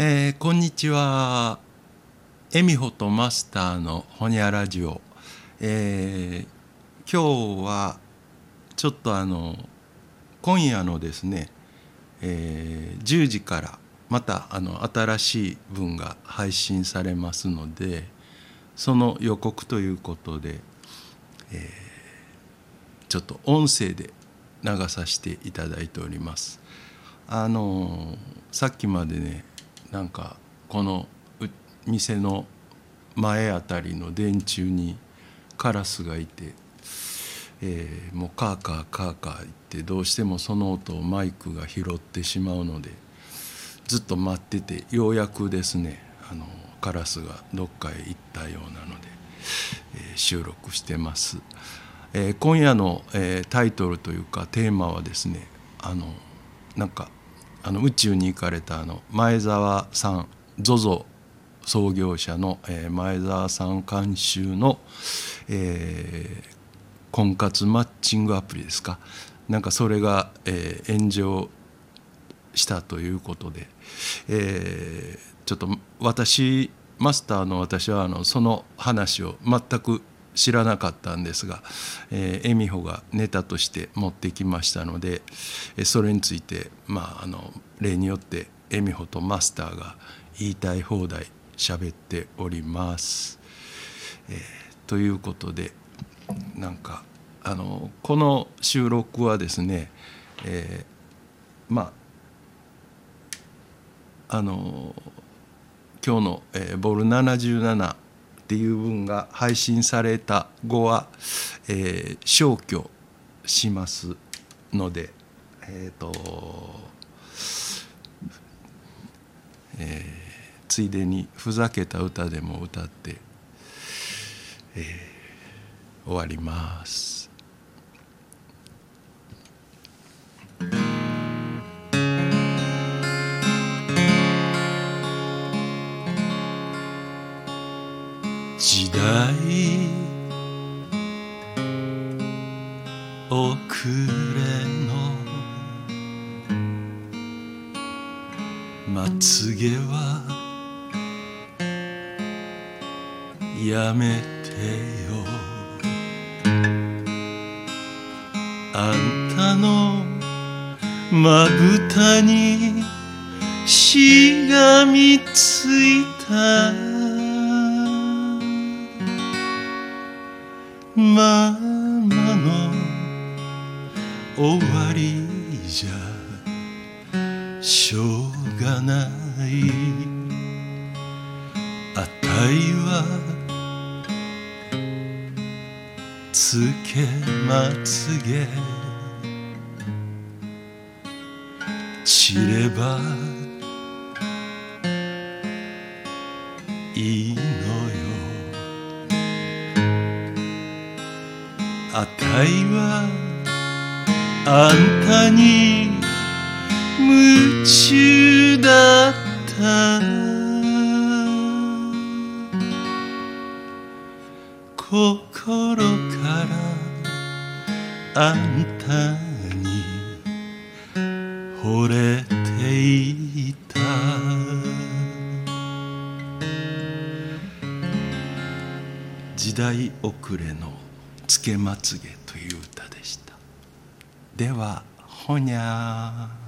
[0.00, 1.58] えーこんにちは。
[2.52, 5.00] エミホとマスターのホニャラジオ。
[5.58, 6.48] えー
[7.10, 7.98] 今日は
[8.76, 9.56] ちょっとあの
[10.40, 11.48] 今夜のですね、
[12.22, 13.78] えー10時から
[14.08, 18.04] またあの新しい分が配信されますので
[18.76, 20.60] その予告ということで、
[21.50, 24.10] えーちょっと音声で
[24.62, 26.60] 流させていただいております。
[27.26, 28.16] あの
[28.52, 29.44] さっきまでね
[29.90, 30.36] なんか
[30.68, 31.06] この
[31.86, 32.44] 店の
[33.14, 34.96] 前あたりの電柱に
[35.56, 36.54] カラスがいて、
[37.62, 42.90] えーもうカーカーカーカー言ってどうしてもその音をマイクが拾ってしまうので
[43.86, 46.00] ずっと待っててようやくですね
[46.30, 46.46] あの
[46.80, 49.08] カラスがどっかへ行ったようなので、
[49.94, 51.38] えー収録してます。
[52.12, 55.46] えー今夜の、えータイトルというかテーマはですね
[55.80, 56.06] あの
[56.76, 57.10] なんか
[57.68, 61.04] あの宇宙に行かれたあの前澤さん ZOZO
[61.66, 64.78] 創業者の、え前澤さん監修の、
[65.50, 66.58] えー
[67.10, 68.98] 婚活マッチングアプリですか。
[69.48, 71.50] なんかそれが、えー炎上
[72.54, 73.66] したということで、
[74.28, 75.68] えーちょっと
[76.00, 80.00] 私マスターの私はあのその話を全く
[80.38, 81.62] 知らなかったんですが、
[82.12, 85.22] えー、エミホがネタとして持ってきましたので、
[85.84, 89.96] それについて、まあ、あの例によってエミホとマスターが
[90.38, 93.38] 言いたい放題喋っております。
[94.28, 95.72] えーということで
[96.56, 97.04] なんか
[97.44, 99.90] あのこの収録はですね、
[100.46, 101.92] えーま
[104.30, 104.94] ああの
[106.04, 107.96] 今日の、えーボル77
[108.48, 111.06] っていう分が配信された後は、
[111.68, 112.88] えー消去
[113.44, 114.16] します
[114.72, 115.10] ので
[115.68, 116.10] えっ、と、
[119.78, 120.18] えー
[120.66, 123.16] ついでにふざけた歌でも歌って、
[124.76, 127.17] えー終わります。
[138.78, 139.00] 時代
[143.28, 144.44] 遅れ
[144.86, 144.94] の
[148.86, 150.22] まつげは
[153.66, 154.50] やめて
[155.10, 155.26] よ。
[158.74, 160.04] あんたの
[161.10, 162.84] まぶたに
[163.66, 166.87] しがみついた。
[170.94, 172.72] ままの
[174.36, 175.26] 終わり
[175.66, 176.18] じゃ
[177.62, 179.08] しょうがな
[179.46, 179.62] い
[181.94, 183.04] あたいは
[186.32, 187.04] つけ
[187.46, 188.46] まつげ
[192.04, 193.00] 散れば
[196.94, 197.77] いいの
[201.92, 203.08] あたいは
[204.46, 204.76] あん
[205.06, 205.90] たに
[207.00, 209.12] 夢中だっ
[209.58, 210.00] た。
[214.76, 215.84] 心か
[218.14, 218.36] らあん
[218.78, 219.12] た
[219.56, 219.84] に
[221.62, 222.28] 惚れて
[222.80, 223.78] いた。
[229.36, 230.87] 時代遅れの
[231.28, 233.34] つけまつげという歌でした。
[234.34, 236.47] ではほにゃー。